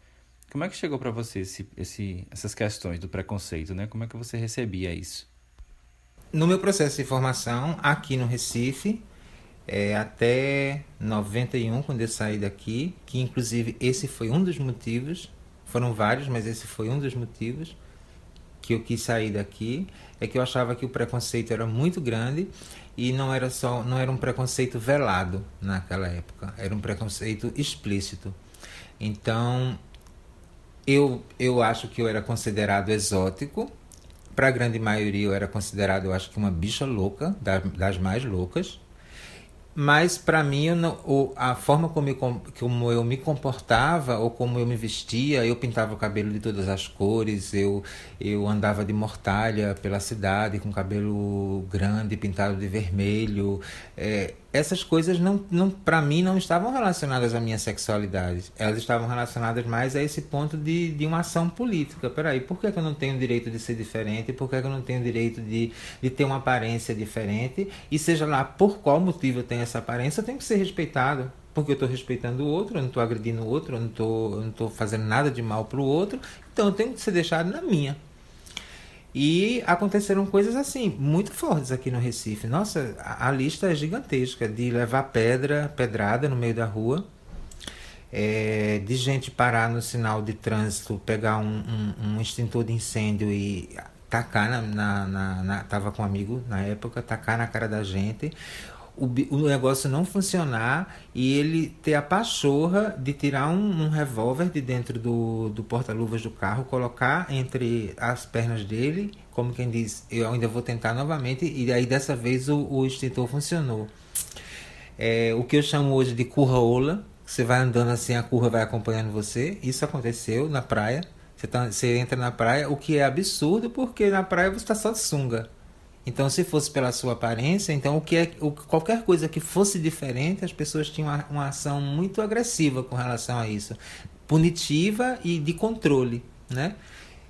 como 0.50 0.64
é 0.64 0.68
que 0.68 0.76
chegou 0.76 0.98
para 0.98 1.12
você 1.12 1.38
esse, 1.38 1.68
esse, 1.76 2.26
essas 2.32 2.52
questões 2.52 2.98
do 2.98 3.08
preconceito, 3.08 3.74
né? 3.74 3.86
Como 3.86 4.04
é 4.04 4.06
que 4.08 4.16
você 4.16 4.36
recebia 4.36 4.92
isso? 4.92 5.30
No 6.32 6.46
meu 6.48 6.58
processo 6.58 6.96
de 6.96 7.04
formação 7.04 7.78
aqui 7.80 8.16
no 8.16 8.26
Recife, 8.26 9.00
é, 9.68 9.96
até 9.96 10.84
91, 10.98 11.80
quando 11.82 12.00
eu 12.00 12.08
saí 12.08 12.38
daqui, 12.38 12.94
que 13.06 13.20
inclusive 13.20 13.76
esse 13.80 14.08
foi 14.08 14.30
um 14.30 14.42
dos 14.42 14.58
motivos, 14.58 15.32
foram 15.64 15.94
vários, 15.94 16.26
mas 16.26 16.46
esse 16.46 16.66
foi 16.66 16.88
um 16.88 16.98
dos 16.98 17.14
motivos 17.14 17.76
que 18.60 18.74
eu 18.74 18.82
quis 18.82 19.02
sair 19.02 19.30
daqui, 19.30 19.86
é 20.20 20.26
que 20.26 20.38
eu 20.38 20.42
achava 20.42 20.74
que 20.74 20.84
o 20.84 20.88
preconceito 20.88 21.52
era 21.52 21.66
muito 21.66 22.00
grande 22.00 22.48
e 22.96 23.12
não 23.12 23.32
era 23.32 23.48
só, 23.50 23.82
não 23.82 23.98
era 23.98 24.10
um 24.10 24.16
preconceito 24.16 24.78
velado 24.78 25.44
naquela 25.60 26.08
época, 26.08 26.54
era 26.58 26.74
um 26.74 26.80
preconceito 26.80 27.52
explícito. 27.56 28.34
Então, 29.00 29.78
eu 30.86 31.22
eu 31.38 31.62
acho 31.62 31.88
que 31.88 32.02
eu 32.02 32.08
era 32.08 32.20
considerado 32.22 32.90
exótico, 32.90 33.70
para 34.34 34.48
a 34.48 34.50
grande 34.50 34.78
maioria 34.78 35.26
eu 35.26 35.34
era 35.34 35.46
considerado, 35.46 36.06
eu 36.06 36.12
acho 36.12 36.30
que 36.30 36.36
uma 36.38 36.50
bicha 36.50 36.84
louca, 36.84 37.36
das 37.40 37.98
mais 37.98 38.24
loucas, 38.24 38.80
mas 39.74 40.18
para 40.18 40.42
mim 40.42 40.68
o, 41.06 41.32
a 41.36 41.54
forma 41.54 41.88
como 41.88 42.08
eu, 42.08 42.16
como 42.58 42.92
eu 42.92 43.02
me 43.02 43.16
comportava 43.16 44.18
ou 44.18 44.30
como 44.30 44.58
eu 44.58 44.66
me 44.66 44.76
vestia, 44.76 45.46
eu 45.46 45.56
pintava 45.56 45.94
o 45.94 45.96
cabelo 45.96 46.30
de 46.30 46.40
todas 46.40 46.68
as 46.68 46.86
cores, 46.86 47.54
eu, 47.54 47.82
eu 48.20 48.46
andava 48.46 48.84
de 48.84 48.92
mortalha 48.92 49.74
pela 49.80 50.00
cidade 50.00 50.58
com 50.58 50.70
cabelo 50.70 51.66
grande, 51.70 52.16
pintado 52.16 52.56
de 52.56 52.68
vermelho. 52.68 53.60
É, 53.96 54.34
essas 54.52 54.84
coisas 54.84 55.18
não, 55.18 55.44
não 55.50 55.70
para 55.70 56.02
mim 56.02 56.22
não 56.22 56.36
estavam 56.36 56.72
relacionadas 56.72 57.34
à 57.34 57.40
minha 57.40 57.58
sexualidade. 57.58 58.52
Elas 58.56 58.78
estavam 58.78 59.08
relacionadas 59.08 59.64
mais 59.64 59.96
a 59.96 60.02
esse 60.02 60.22
ponto 60.22 60.56
de, 60.56 60.92
de 60.92 61.06
uma 61.06 61.20
ação 61.20 61.48
política. 61.48 62.10
Peraí, 62.10 62.40
por 62.40 62.58
que, 62.58 62.70
que 62.70 62.78
eu 62.78 62.82
não 62.82 62.94
tenho 62.94 63.18
direito 63.18 63.50
de 63.50 63.58
ser 63.58 63.74
diferente? 63.74 64.32
Por 64.32 64.50
que, 64.50 64.60
que 64.60 64.66
eu 64.66 64.70
não 64.70 64.82
tenho 64.82 65.02
direito 65.02 65.40
de, 65.40 65.72
de 66.02 66.10
ter 66.10 66.24
uma 66.24 66.36
aparência 66.36 66.94
diferente? 66.94 67.68
E 67.90 67.98
seja 67.98 68.26
lá 68.26 68.44
por 68.44 68.78
qual 68.78 69.00
motivo 69.00 69.38
eu 69.40 69.44
tenho 69.44 69.62
essa 69.62 69.78
aparência, 69.78 70.20
eu 70.20 70.24
tenho 70.24 70.38
que 70.38 70.44
ser 70.44 70.56
respeitado. 70.56 71.32
Porque 71.54 71.72
eu 71.72 71.74
estou 71.74 71.88
respeitando 71.88 72.44
o 72.44 72.46
outro, 72.46 72.78
eu 72.78 72.80
não 72.80 72.88
estou 72.88 73.02
agredindo 73.02 73.42
o 73.42 73.46
outro, 73.46 73.76
eu 73.76 73.80
não 73.80 74.48
estou 74.48 74.70
fazendo 74.70 75.04
nada 75.04 75.30
de 75.30 75.42
mal 75.42 75.66
para 75.66 75.78
o 75.78 75.84
outro. 75.84 76.18
Então 76.52 76.66
eu 76.66 76.72
tenho 76.72 76.94
que 76.94 77.00
ser 77.00 77.10
deixado 77.10 77.50
na 77.50 77.60
minha. 77.60 77.96
E 79.14 79.62
aconteceram 79.66 80.24
coisas 80.24 80.56
assim, 80.56 80.88
muito 80.98 81.32
fortes 81.32 81.70
aqui 81.70 81.90
no 81.90 81.98
Recife. 81.98 82.46
Nossa, 82.46 82.94
a, 82.98 83.28
a 83.28 83.30
lista 83.30 83.70
é 83.70 83.74
gigantesca 83.74 84.48
de 84.48 84.70
levar 84.70 85.04
pedra, 85.04 85.72
pedrada 85.76 86.28
no 86.28 86.36
meio 86.36 86.54
da 86.54 86.64
rua, 86.64 87.04
é, 88.10 88.80
de 88.86 88.96
gente 88.96 89.30
parar 89.30 89.68
no 89.68 89.82
sinal 89.82 90.22
de 90.22 90.32
trânsito, 90.32 91.00
pegar 91.04 91.38
um, 91.38 91.62
um, 91.62 91.94
um 92.08 92.20
extintor 92.20 92.64
de 92.64 92.72
incêndio 92.72 93.30
e 93.30 93.76
tacar 94.08 94.48
na, 94.50 94.62
na, 94.62 95.06
na, 95.06 95.42
na, 95.42 95.64
Tava 95.64 95.92
com 95.92 96.02
um 96.02 96.04
amigo 96.06 96.42
na 96.48 96.60
época, 96.60 97.02
tacar 97.02 97.36
na 97.36 97.46
cara 97.46 97.68
da 97.68 97.82
gente 97.82 98.32
o, 98.96 99.06
o 99.30 99.48
negócio 99.48 99.88
não 99.88 100.04
funcionar 100.04 100.96
e 101.14 101.38
ele 101.38 101.68
ter 101.82 101.94
a 101.94 102.02
pachorra 102.02 102.94
de 102.98 103.12
tirar 103.12 103.48
um, 103.48 103.84
um 103.84 103.88
revólver 103.88 104.50
de 104.50 104.60
dentro 104.60 104.98
do, 104.98 105.48
do 105.48 105.64
porta-luvas 105.64 106.22
do 106.22 106.30
carro, 106.30 106.64
colocar 106.64 107.26
entre 107.30 107.94
as 107.96 108.26
pernas 108.26 108.64
dele, 108.64 109.12
como 109.30 109.52
quem 109.52 109.70
diz, 109.70 110.06
eu 110.10 110.30
ainda 110.30 110.46
vou 110.46 110.62
tentar 110.62 110.92
novamente, 110.94 111.44
e 111.44 111.72
aí 111.72 111.86
dessa 111.86 112.14
vez 112.14 112.48
o, 112.48 112.66
o 112.70 112.86
extintor 112.86 113.26
funcionou. 113.26 113.88
é, 114.98 115.34
o 115.34 115.44
que 115.44 115.56
eu 115.56 115.62
chamo 115.62 115.94
hoje 115.94 116.14
de 116.14 116.24
curra-ola. 116.24 117.04
Você 117.24 117.44
vai 117.44 117.60
andando 117.60 117.90
assim, 117.90 118.14
a 118.14 118.22
curva 118.22 118.50
vai 118.50 118.62
acompanhando 118.62 119.10
você. 119.10 119.58
Isso 119.62 119.84
aconteceu 119.84 120.48
na 120.48 120.60
praia. 120.60 121.02
Você, 121.36 121.46
tá, 121.46 121.70
você 121.70 121.96
entra 121.96 122.16
na 122.16 122.30
praia, 122.30 122.68
o 122.68 122.76
que 122.76 122.98
é 122.98 123.04
absurdo, 123.04 123.70
porque 123.70 124.10
na 124.10 124.22
praia 124.22 124.50
você 124.50 124.58
está 124.58 124.74
só 124.74 124.92
de 124.92 124.98
sunga. 124.98 125.48
Então, 126.04 126.28
se 126.28 126.42
fosse 126.42 126.70
pela 126.70 126.90
sua 126.90 127.12
aparência, 127.12 127.72
então 127.72 127.96
o 127.96 128.00
que 128.00 128.16
é, 128.16 128.30
o, 128.40 128.50
qualquer 128.50 129.04
coisa 129.04 129.28
que 129.28 129.38
fosse 129.38 129.78
diferente, 129.78 130.44
as 130.44 130.52
pessoas 130.52 130.90
tinham 130.90 131.08
uma, 131.08 131.24
uma 131.30 131.48
ação 131.48 131.80
muito 131.80 132.20
agressiva 132.20 132.82
com 132.82 132.96
relação 132.96 133.38
a 133.38 133.46
isso, 133.46 133.76
punitiva 134.26 135.18
e 135.22 135.38
de 135.38 135.52
controle, 135.52 136.24
né? 136.50 136.74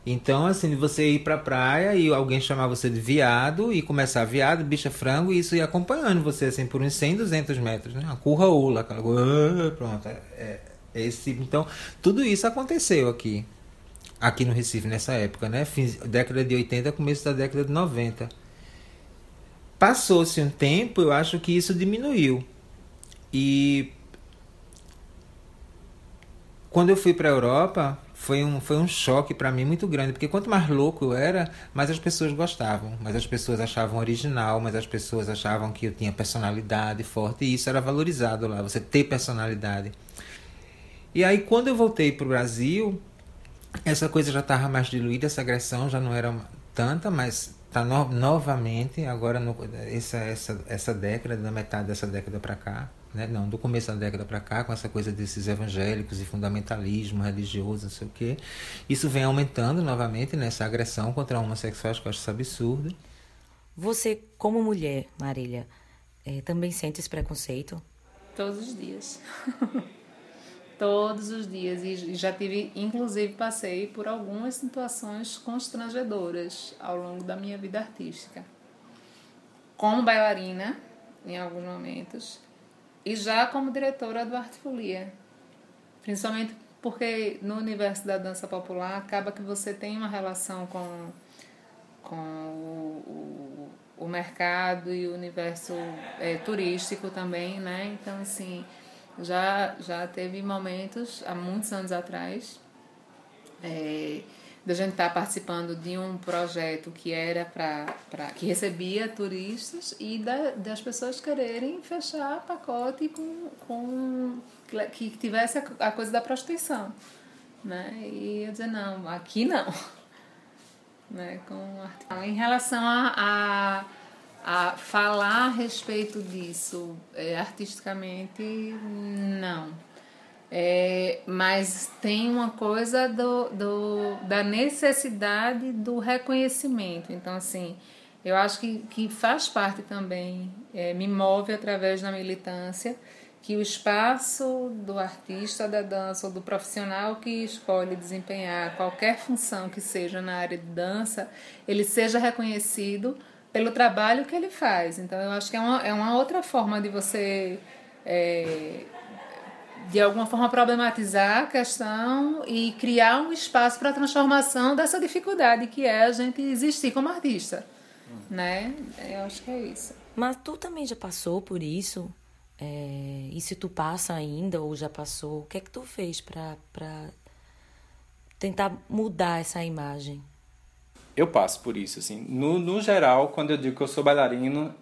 Então, 0.04 0.46
assim, 0.46 0.74
você 0.74 1.10
ir 1.10 1.20
pra 1.20 1.38
praia 1.38 1.94
e 1.94 2.12
alguém 2.12 2.40
chamar 2.40 2.66
você 2.66 2.90
de 2.90 2.98
viado 2.98 3.72
e 3.72 3.80
começar 3.80 4.24
viado, 4.24 4.64
bicha 4.64 4.90
frango, 4.90 5.32
e 5.32 5.38
isso 5.38 5.54
ia 5.54 5.64
acompanhando 5.64 6.22
você, 6.22 6.46
assim, 6.46 6.66
por 6.66 6.82
uns 6.82 6.94
100, 6.94 7.18
200 7.18 7.58
metros, 7.58 7.94
né? 7.94 8.04
A 8.10 8.16
curra 8.16 8.48
ola, 8.48 8.80
aquela... 8.80 9.00
Pronto, 9.76 10.08
é, 10.08 10.20
é, 10.36 10.60
é 10.92 11.02
esse. 11.02 11.30
Então, 11.30 11.66
tudo 12.00 12.24
isso 12.24 12.44
aconteceu 12.48 13.08
aqui, 13.08 13.44
aqui 14.20 14.44
no 14.44 14.52
Recife, 14.52 14.88
nessa 14.88 15.12
época, 15.12 15.48
né? 15.48 15.64
Fim, 15.64 15.86
década 16.04 16.44
de 16.44 16.56
80, 16.56 16.90
começo 16.90 17.24
da 17.24 17.32
década 17.32 17.64
de 17.64 17.70
90. 17.70 18.41
Passou-se 19.82 20.40
um 20.40 20.48
tempo, 20.48 21.00
eu 21.00 21.10
acho 21.10 21.40
que 21.40 21.56
isso 21.56 21.74
diminuiu. 21.74 22.46
E 23.32 23.90
quando 26.70 26.90
eu 26.90 26.96
fui 26.96 27.12
para 27.12 27.28
a 27.28 27.32
Europa, 27.32 27.98
foi 28.14 28.44
um, 28.44 28.60
foi 28.60 28.76
um 28.76 28.86
choque 28.86 29.34
para 29.34 29.50
mim 29.50 29.64
muito 29.64 29.88
grande, 29.88 30.12
porque 30.12 30.28
quanto 30.28 30.48
mais 30.48 30.68
louco 30.68 31.06
eu 31.06 31.14
era, 31.14 31.50
mais 31.74 31.90
as 31.90 31.98
pessoas 31.98 32.32
gostavam, 32.32 32.96
mais 33.00 33.16
as 33.16 33.26
pessoas 33.26 33.58
achavam 33.58 33.98
original, 33.98 34.60
mais 34.60 34.76
as 34.76 34.86
pessoas 34.86 35.28
achavam 35.28 35.72
que 35.72 35.86
eu 35.86 35.92
tinha 35.92 36.12
personalidade 36.12 37.02
forte, 37.02 37.44
e 37.44 37.54
isso 37.54 37.68
era 37.68 37.80
valorizado 37.80 38.46
lá, 38.46 38.62
você 38.62 38.78
ter 38.78 39.02
personalidade. 39.02 39.90
E 41.12 41.24
aí, 41.24 41.38
quando 41.38 41.66
eu 41.66 41.74
voltei 41.74 42.12
para 42.12 42.24
o 42.24 42.28
Brasil, 42.28 43.02
essa 43.84 44.08
coisa 44.08 44.30
já 44.30 44.38
estava 44.38 44.68
mais 44.68 44.86
diluída, 44.86 45.26
essa 45.26 45.40
agressão 45.40 45.90
já 45.90 45.98
não 45.98 46.14
era 46.14 46.32
tanta, 46.72 47.10
mas 47.10 47.60
está 47.72 47.82
no, 47.82 48.06
novamente, 48.10 49.06
agora, 49.06 49.40
no, 49.40 49.56
essa, 49.88 50.18
essa, 50.18 50.62
essa 50.68 50.92
década, 50.92 51.38
da 51.38 51.50
metade 51.50 51.88
dessa 51.88 52.06
década 52.06 52.38
para 52.38 52.54
cá, 52.54 52.90
né? 53.14 53.26
não, 53.26 53.48
do 53.48 53.56
começo 53.56 53.86
da 53.86 53.94
década 53.94 54.26
para 54.26 54.40
cá, 54.40 54.62
com 54.62 54.74
essa 54.74 54.90
coisa 54.90 55.10
desses 55.10 55.48
evangélicos 55.48 56.20
e 56.20 56.24
fundamentalismo 56.26 57.22
religioso, 57.22 57.84
não 57.84 57.90
sei 57.90 58.06
o 58.06 58.10
quê, 58.10 58.36
isso 58.90 59.08
vem 59.08 59.24
aumentando 59.24 59.80
novamente 59.80 60.36
nessa 60.36 60.66
agressão 60.66 61.14
contra 61.14 61.40
homossexuais, 61.40 61.98
que 61.98 62.06
eu 62.06 62.10
acho 62.10 62.18
isso 62.18 62.30
absurdo. 62.30 62.94
Você, 63.74 64.22
como 64.36 64.62
mulher, 64.62 65.06
Marília, 65.18 65.66
é, 66.26 66.42
também 66.42 66.70
sente 66.70 67.00
esse 67.00 67.08
preconceito? 67.08 67.82
Todos 68.36 68.68
os 68.68 68.78
dias. 68.78 69.18
todos 70.82 71.30
os 71.30 71.48
dias 71.48 71.84
e 71.84 72.12
já 72.16 72.32
tive, 72.32 72.72
inclusive, 72.74 73.34
passei 73.34 73.86
por 73.86 74.08
algumas 74.08 74.56
situações 74.56 75.38
constrangedoras 75.38 76.74
ao 76.80 76.96
longo 76.96 77.22
da 77.22 77.36
minha 77.36 77.56
vida 77.56 77.78
artística. 77.78 78.44
Como 79.76 80.02
bailarina, 80.02 80.76
em 81.24 81.38
alguns 81.38 81.62
momentos, 81.62 82.40
e 83.04 83.14
já 83.14 83.46
como 83.46 83.70
diretora 83.70 84.26
do 84.26 84.36
Arte 84.36 84.58
Folia. 84.58 85.14
Principalmente 86.02 86.56
porque 86.80 87.38
no 87.42 87.58
universo 87.58 88.04
da 88.04 88.18
dança 88.18 88.48
popular 88.48 88.98
acaba 88.98 89.30
que 89.30 89.40
você 89.40 89.72
tem 89.72 89.96
uma 89.96 90.08
relação 90.08 90.66
com, 90.66 91.12
com 92.02 92.16
o, 92.16 93.70
o, 93.98 94.04
o 94.04 94.08
mercado 94.08 94.92
e 94.92 95.06
o 95.06 95.14
universo 95.14 95.74
é, 96.18 96.38
turístico 96.38 97.08
também, 97.08 97.60
né? 97.60 97.96
Então, 98.00 98.20
assim, 98.20 98.64
já, 99.20 99.74
já 99.80 100.06
teve 100.06 100.42
momentos, 100.42 101.22
há 101.26 101.34
muitos 101.34 101.72
anos 101.72 101.92
atrás, 101.92 102.60
é, 103.62 104.22
da 104.64 104.74
gente 104.74 104.90
estar 104.90 105.08
tá 105.08 105.14
participando 105.14 105.74
de 105.74 105.98
um 105.98 106.16
projeto 106.18 106.90
que 106.90 107.12
era 107.12 107.44
para 107.44 108.26
que 108.34 108.46
recebia 108.46 109.08
turistas 109.08 109.94
e 109.98 110.18
da, 110.18 110.52
das 110.52 110.80
pessoas 110.80 111.20
quererem 111.20 111.82
fechar 111.82 112.44
pacote 112.46 113.08
com, 113.08 113.48
com 113.66 114.38
que 114.92 115.10
tivesse 115.10 115.58
a, 115.58 115.64
a 115.80 115.92
coisa 115.92 116.12
da 116.12 116.20
prostituição 116.20 116.92
né? 117.64 117.92
E 118.02 118.44
eu 118.44 118.52
dizer 118.52 118.66
não 118.66 119.08
aqui 119.08 119.44
não. 119.44 119.66
Né? 121.10 121.42
Com 121.46 122.22
em 122.24 122.32
relação 122.32 122.82
a, 122.82 123.12
a 123.14 123.84
a 124.44 124.72
falar 124.72 125.46
a 125.46 125.48
respeito 125.48 126.20
disso 126.20 126.96
é, 127.14 127.38
artisticamente, 127.38 128.42
não. 128.42 129.70
É, 130.50 131.20
mas 131.26 131.90
tem 132.02 132.28
uma 132.28 132.50
coisa 132.50 133.08
do, 133.08 133.48
do, 133.50 134.16
da 134.26 134.42
necessidade 134.42 135.72
do 135.72 135.98
reconhecimento. 135.98 137.12
Então, 137.12 137.34
assim, 137.34 137.76
eu 138.24 138.36
acho 138.36 138.60
que, 138.60 138.80
que 138.90 139.08
faz 139.08 139.48
parte 139.48 139.82
também, 139.82 140.52
é, 140.74 140.92
me 140.92 141.08
move 141.08 141.52
através 141.52 142.02
da 142.02 142.12
militância, 142.12 142.96
que 143.40 143.56
o 143.56 143.62
espaço 143.62 144.70
do 144.84 144.98
artista 144.98 145.66
da 145.66 145.82
dança 145.82 146.28
ou 146.28 146.32
do 146.32 146.40
profissional 146.40 147.16
que 147.16 147.42
escolhe 147.42 147.96
desempenhar 147.96 148.76
qualquer 148.76 149.18
função 149.18 149.68
que 149.68 149.80
seja 149.80 150.20
na 150.22 150.36
área 150.36 150.56
de 150.56 150.66
dança, 150.66 151.28
ele 151.66 151.82
seja 151.82 152.20
reconhecido 152.20 153.16
pelo 153.52 153.70
trabalho 153.70 154.24
que 154.24 154.34
ele 154.34 154.48
faz. 154.48 154.98
Então, 154.98 155.20
eu 155.20 155.30
acho 155.32 155.50
que 155.50 155.56
é 155.56 155.60
uma, 155.60 155.82
é 155.82 155.92
uma 155.92 156.16
outra 156.16 156.42
forma 156.42 156.80
de 156.80 156.88
você, 156.88 157.58
é, 158.04 158.84
de 159.90 160.00
alguma 160.00 160.26
forma, 160.26 160.48
problematizar 160.48 161.42
a 161.42 161.46
questão 161.46 162.42
e 162.46 162.72
criar 162.72 163.20
um 163.20 163.32
espaço 163.32 163.78
para 163.78 163.90
a 163.90 163.92
transformação 163.92 164.74
dessa 164.74 164.98
dificuldade 164.98 165.66
que 165.66 165.84
é 165.84 166.04
a 166.04 166.12
gente 166.12 166.40
existir 166.40 166.92
como 166.92 167.08
artista. 167.08 167.66
Hum. 168.10 168.16
Né? 168.30 168.74
Eu 168.98 169.20
acho 169.24 169.42
que 169.42 169.50
é 169.50 169.60
isso. 169.60 169.94
Mas 170.16 170.36
tu 170.42 170.56
também 170.56 170.86
já 170.86 170.96
passou 170.96 171.42
por 171.42 171.62
isso? 171.62 172.12
É, 172.58 173.28
e 173.32 173.40
se 173.40 173.54
tu 173.54 173.68
passa 173.68 174.14
ainda 174.14 174.62
ou 174.62 174.74
já 174.76 174.88
passou, 174.88 175.40
o 175.40 175.46
que 175.46 175.58
é 175.58 175.60
que 175.60 175.70
tu 175.70 175.82
fez 175.82 176.20
para 176.20 176.56
tentar 178.38 178.76
mudar 178.88 179.40
essa 179.40 179.64
imagem? 179.64 180.22
Eu 181.16 181.26
passo 181.26 181.60
por 181.60 181.76
isso, 181.76 181.98
assim. 181.98 182.24
No, 182.28 182.58
no 182.58 182.80
geral, 182.80 183.28
quando 183.28 183.50
eu 183.50 183.56
digo 183.56 183.76
que 183.76 183.82
eu 183.82 183.88
sou 183.88 184.02
bailarino, 184.02 184.74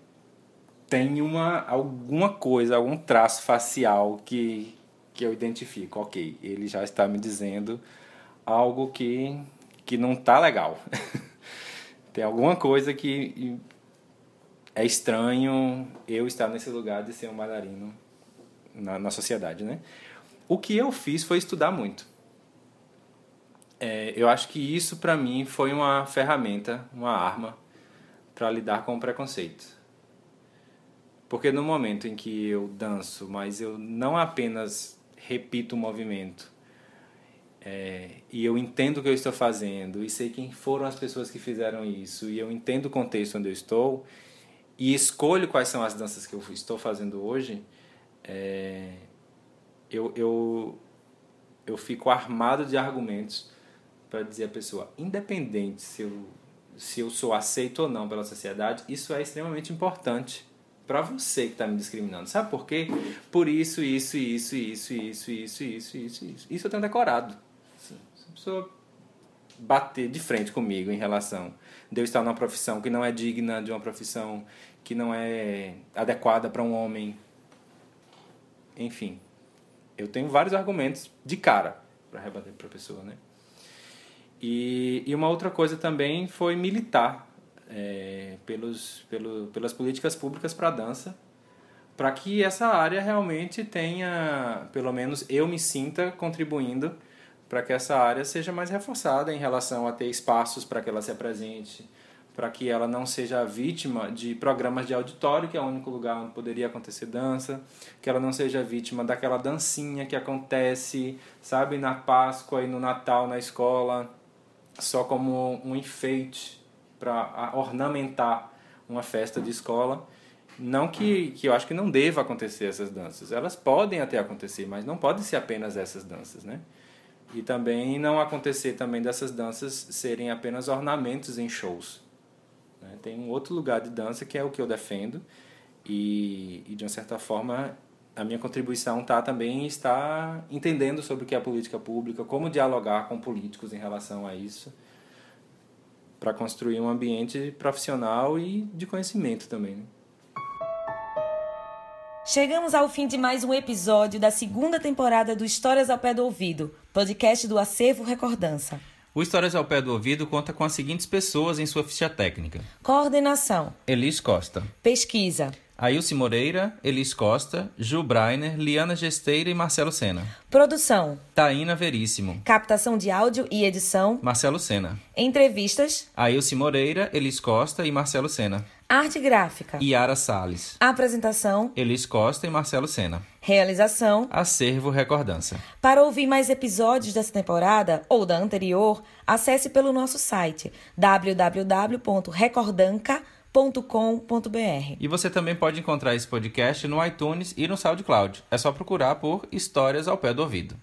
tem 0.88 1.20
uma, 1.20 1.60
alguma 1.66 2.32
coisa, 2.32 2.76
algum 2.76 2.96
traço 2.96 3.42
facial 3.42 4.20
que, 4.24 4.76
que 5.12 5.24
eu 5.24 5.32
identifico. 5.32 6.00
Ok, 6.00 6.38
ele 6.42 6.66
já 6.66 6.84
está 6.84 7.08
me 7.08 7.18
dizendo 7.18 7.80
algo 8.46 8.88
que, 8.88 9.38
que 9.84 9.96
não 9.96 10.14
tá 10.14 10.38
legal. 10.38 10.78
tem 12.12 12.22
alguma 12.22 12.56
coisa 12.56 12.94
que 12.94 13.58
é 14.74 14.84
estranho 14.84 15.88
eu 16.06 16.26
estar 16.26 16.48
nesse 16.48 16.70
lugar 16.70 17.02
de 17.02 17.12
ser 17.12 17.28
um 17.28 17.36
bailarino 17.36 17.92
na, 18.74 18.98
na 18.98 19.10
sociedade, 19.10 19.64
né? 19.64 19.80
O 20.48 20.58
que 20.58 20.76
eu 20.76 20.90
fiz 20.90 21.24
foi 21.24 21.38
estudar 21.38 21.70
muito 21.70 22.06
é, 23.80 24.12
eu 24.14 24.28
acho 24.28 24.48
que 24.48 24.58
isso 24.76 24.98
para 24.98 25.16
mim 25.16 25.46
foi 25.46 25.72
uma 25.72 26.04
ferramenta, 26.04 26.86
uma 26.92 27.12
arma 27.12 27.56
para 28.34 28.50
lidar 28.50 28.84
com 28.84 28.96
o 28.96 29.00
preconceito. 29.00 29.66
Porque 31.28 31.50
no 31.50 31.62
momento 31.62 32.06
em 32.06 32.14
que 32.14 32.48
eu 32.48 32.68
danço, 32.68 33.26
mas 33.28 33.60
eu 33.60 33.78
não 33.78 34.16
apenas 34.16 35.00
repito 35.16 35.74
o 35.74 35.78
movimento, 35.78 36.52
é, 37.62 38.10
e 38.30 38.44
eu 38.44 38.58
entendo 38.58 38.98
o 38.98 39.02
que 39.02 39.08
eu 39.08 39.14
estou 39.14 39.32
fazendo, 39.32 40.04
e 40.04 40.10
sei 40.10 40.28
quem 40.28 40.50
foram 40.50 40.84
as 40.84 40.94
pessoas 40.94 41.30
que 41.30 41.38
fizeram 41.38 41.84
isso, 41.84 42.28
e 42.28 42.38
eu 42.38 42.50
entendo 42.50 42.86
o 42.86 42.90
contexto 42.90 43.38
onde 43.38 43.48
eu 43.48 43.52
estou, 43.52 44.04
e 44.78 44.94
escolho 44.94 45.48
quais 45.48 45.68
são 45.68 45.82
as 45.82 45.94
danças 45.94 46.26
que 46.26 46.34
eu 46.34 46.42
estou 46.50 46.76
fazendo 46.76 47.22
hoje, 47.22 47.62
é, 48.24 48.92
eu, 49.90 50.12
eu, 50.16 50.78
eu 51.66 51.76
fico 51.76 52.10
armado 52.10 52.64
de 52.64 52.76
argumentos 52.76 53.50
para 54.10 54.22
dizer 54.22 54.44
à 54.44 54.48
pessoa, 54.48 54.92
independente 54.98 55.80
se 55.80 56.02
eu, 56.02 56.28
se 56.76 57.00
eu 57.00 57.08
sou 57.08 57.32
aceito 57.32 57.82
ou 57.82 57.88
não 57.88 58.08
pela 58.08 58.24
sociedade, 58.24 58.82
isso 58.88 59.14
é 59.14 59.22
extremamente 59.22 59.72
importante 59.72 60.44
para 60.86 61.00
você 61.02 61.46
que 61.46 61.52
está 61.52 61.68
me 61.68 61.76
discriminando. 61.76 62.28
Sabe 62.28 62.50
por 62.50 62.66
quê? 62.66 62.88
Por 63.30 63.48
isso, 63.48 63.80
isso, 63.80 64.16
isso, 64.16 64.56
isso, 64.56 64.92
isso, 64.92 65.30
isso, 65.30 65.62
isso, 65.62 65.96
isso, 65.96 66.24
isso. 66.24 66.46
Isso 66.50 66.66
eu 66.66 66.70
tenho 66.70 66.82
decorado. 66.82 67.36
Se 67.78 67.94
a 67.94 68.32
pessoa 68.32 68.70
bater 69.56 70.08
de 70.08 70.18
frente 70.18 70.50
comigo 70.50 70.90
em 70.90 70.96
relação 70.96 71.54
de 71.92 72.00
eu 72.00 72.04
estar 72.04 72.22
numa 72.22 72.34
profissão 72.34 72.80
que 72.80 72.90
não 72.90 73.04
é 73.04 73.12
digna, 73.12 73.62
de 73.62 73.70
uma 73.70 73.78
profissão 73.78 74.44
que 74.82 74.94
não 74.94 75.14
é 75.14 75.74
adequada 75.94 76.50
para 76.50 76.62
um 76.62 76.72
homem, 76.72 77.16
enfim, 78.76 79.20
eu 79.96 80.08
tenho 80.08 80.28
vários 80.28 80.54
argumentos 80.54 81.10
de 81.24 81.36
cara 81.36 81.80
para 82.10 82.20
rebater 82.20 82.52
para 82.54 82.66
a 82.66 82.70
pessoa, 82.70 83.02
né? 83.04 83.16
E, 84.40 85.02
e 85.06 85.14
uma 85.14 85.28
outra 85.28 85.50
coisa 85.50 85.76
também 85.76 86.26
foi 86.26 86.56
militar 86.56 87.28
é, 87.68 88.36
pelos, 88.46 89.04
pelo, 89.10 89.46
pelas 89.48 89.72
políticas 89.72 90.16
públicas 90.16 90.54
para 90.54 90.68
a 90.68 90.70
dança, 90.70 91.16
para 91.96 92.10
que 92.12 92.42
essa 92.42 92.68
área 92.68 93.00
realmente 93.00 93.62
tenha, 93.62 94.68
pelo 94.72 94.92
menos 94.92 95.24
eu 95.28 95.46
me 95.46 95.58
sinta 95.58 96.10
contribuindo 96.10 96.94
para 97.48 97.62
que 97.62 97.72
essa 97.72 97.96
área 97.96 98.24
seja 98.24 98.52
mais 98.52 98.70
reforçada 98.70 99.34
em 99.34 99.38
relação 99.38 99.86
a 99.86 99.92
ter 99.92 100.06
espaços 100.06 100.64
para 100.64 100.80
que 100.80 100.88
ela 100.88 101.02
se 101.02 101.10
apresente, 101.10 101.90
para 102.34 102.48
que 102.48 102.70
ela 102.70 102.86
não 102.86 103.04
seja 103.04 103.44
vítima 103.44 104.10
de 104.10 104.36
programas 104.36 104.86
de 104.86 104.94
auditório, 104.94 105.48
que 105.48 105.56
é 105.56 105.60
o 105.60 105.64
único 105.64 105.90
lugar 105.90 106.16
onde 106.16 106.32
poderia 106.32 106.68
acontecer 106.68 107.06
dança, 107.06 107.60
que 108.00 108.08
ela 108.08 108.20
não 108.20 108.32
seja 108.32 108.62
vítima 108.62 109.04
daquela 109.04 109.36
dancinha 109.36 110.06
que 110.06 110.14
acontece, 110.14 111.18
sabe, 111.42 111.76
na 111.76 111.92
Páscoa 111.92 112.62
e 112.62 112.68
no 112.68 112.78
Natal 112.78 113.26
na 113.26 113.36
escola, 113.36 114.08
só 114.80 115.04
como 115.04 115.60
um 115.64 115.76
enfeite 115.76 116.60
para 116.98 117.52
ornamentar 117.54 118.52
uma 118.88 119.02
festa 119.02 119.40
de 119.40 119.50
escola. 119.50 120.06
Não 120.58 120.88
que, 120.88 121.30
que 121.32 121.48
eu 121.48 121.54
acho 121.54 121.66
que 121.66 121.72
não 121.72 121.90
deva 121.90 122.20
acontecer 122.20 122.66
essas 122.66 122.90
danças. 122.90 123.32
Elas 123.32 123.56
podem 123.56 124.00
até 124.00 124.18
acontecer, 124.18 124.66
mas 124.66 124.84
não 124.84 124.96
podem 124.96 125.22
ser 125.22 125.36
apenas 125.36 125.76
essas 125.76 126.04
danças, 126.04 126.44
né? 126.44 126.60
E 127.32 127.42
também 127.42 127.98
não 127.98 128.20
acontecer 128.20 128.72
também 128.72 129.00
dessas 129.00 129.30
danças 129.30 129.72
serem 129.72 130.30
apenas 130.30 130.68
ornamentos 130.68 131.38
em 131.38 131.48
shows. 131.48 132.02
Né? 132.82 132.96
Tem 133.00 133.18
um 133.18 133.28
outro 133.28 133.54
lugar 133.54 133.80
de 133.80 133.90
dança 133.90 134.24
que 134.24 134.36
é 134.36 134.42
o 134.42 134.50
que 134.50 134.60
eu 134.60 134.66
defendo 134.66 135.22
e, 135.86 136.64
e 136.68 136.74
de 136.74 136.84
uma 136.84 136.88
certa 136.88 137.18
forma 137.18 137.76
a 138.20 138.24
minha 138.24 138.38
contribuição 138.38 139.02
tá 139.02 139.22
também 139.22 139.66
está 139.66 140.44
entendendo 140.50 141.02
sobre 141.02 141.24
o 141.24 141.26
que 141.26 141.34
é 141.34 141.40
política 141.40 141.78
pública, 141.78 142.22
como 142.22 142.50
dialogar 142.50 143.08
com 143.08 143.18
políticos 143.18 143.72
em 143.72 143.78
relação 143.78 144.26
a 144.26 144.34
isso, 144.34 144.70
para 146.18 146.34
construir 146.34 146.78
um 146.80 146.88
ambiente 146.88 147.54
profissional 147.58 148.38
e 148.38 148.68
de 148.74 148.86
conhecimento 148.86 149.48
também. 149.48 149.76
Né? 149.76 149.82
Chegamos 152.26 152.74
ao 152.74 152.90
fim 152.90 153.06
de 153.06 153.16
mais 153.16 153.42
um 153.42 153.54
episódio 153.54 154.20
da 154.20 154.30
segunda 154.30 154.78
temporada 154.78 155.34
do 155.34 155.42
Histórias 155.42 155.88
ao 155.88 155.96
Pé 155.96 156.12
do 156.12 156.22
Ouvido, 156.22 156.74
podcast 156.92 157.48
do 157.48 157.58
Acervo 157.58 158.04
Recordança. 158.04 158.78
O 159.14 159.22
Histórias 159.22 159.54
ao 159.54 159.64
Pé 159.64 159.80
do 159.80 159.92
Ouvido 159.92 160.26
conta 160.26 160.52
com 160.52 160.62
as 160.62 160.72
seguintes 160.72 161.06
pessoas 161.06 161.58
em 161.58 161.64
sua 161.64 161.82
ficha 161.82 162.10
técnica: 162.10 162.60
Coordenação: 162.82 163.72
Elis 163.86 164.20
Costa. 164.20 164.62
Pesquisa: 164.82 165.50
Ailce 165.82 166.14
Moreira, 166.14 166.74
Elis 166.84 167.14
Costa, 167.14 167.70
Ju 167.78 168.02
Breiner, 168.02 168.54
Liana 168.58 168.94
Gesteira 168.94 169.48
e 169.48 169.54
Marcelo 169.54 169.90
Sena. 169.90 170.26
Produção: 170.50 171.18
Taína 171.34 171.74
Veríssimo. 171.74 172.42
Captação 172.44 172.98
de 172.98 173.10
áudio 173.10 173.48
e 173.50 173.64
edição: 173.64 174.18
Marcelo 174.20 174.58
Sena. 174.58 175.00
Entrevistas: 175.16 176.06
Ailce 176.14 176.54
Moreira, 176.54 177.08
Elis 177.14 177.40
Costa 177.40 177.86
e 177.86 177.90
Marcelo 177.90 178.28
Sena. 178.28 178.62
Arte 178.86 179.18
gráfica: 179.18 179.78
Yara 179.82 180.16
Sales. 180.16 180.76
Apresentação: 180.78 181.72
Elis 181.74 182.04
Costa 182.04 182.46
e 182.46 182.50
Marcelo 182.50 182.86
Sena. 182.86 183.22
Realização: 183.40 184.28
Acervo 184.30 184.90
Recordança. 184.90 185.58
Para 185.80 186.02
ouvir 186.02 186.26
mais 186.26 186.50
episódios 186.50 187.14
dessa 187.14 187.32
temporada 187.32 188.02
ou 188.06 188.26
da 188.26 188.36
anterior, 188.36 189.02
acesse 189.26 189.70
pelo 189.70 189.94
nosso 189.94 190.18
site 190.18 190.70
www.recordanca.com 190.94 193.39
com.br 193.82 194.96
E 195.00 195.08
você 195.08 195.28
também 195.28 195.54
pode 195.54 195.80
encontrar 195.80 196.14
esse 196.14 196.26
podcast 196.26 196.86
no 196.86 197.04
iTunes 197.04 197.52
e 197.56 197.66
no 197.66 197.76
SoundCloud. 197.76 198.44
É 198.50 198.56
só 198.56 198.70
procurar 198.70 199.16
por 199.16 199.46
Histórias 199.50 200.06
ao 200.06 200.16
Pé 200.16 200.32
do 200.32 200.42
Ouvido. 200.42 200.76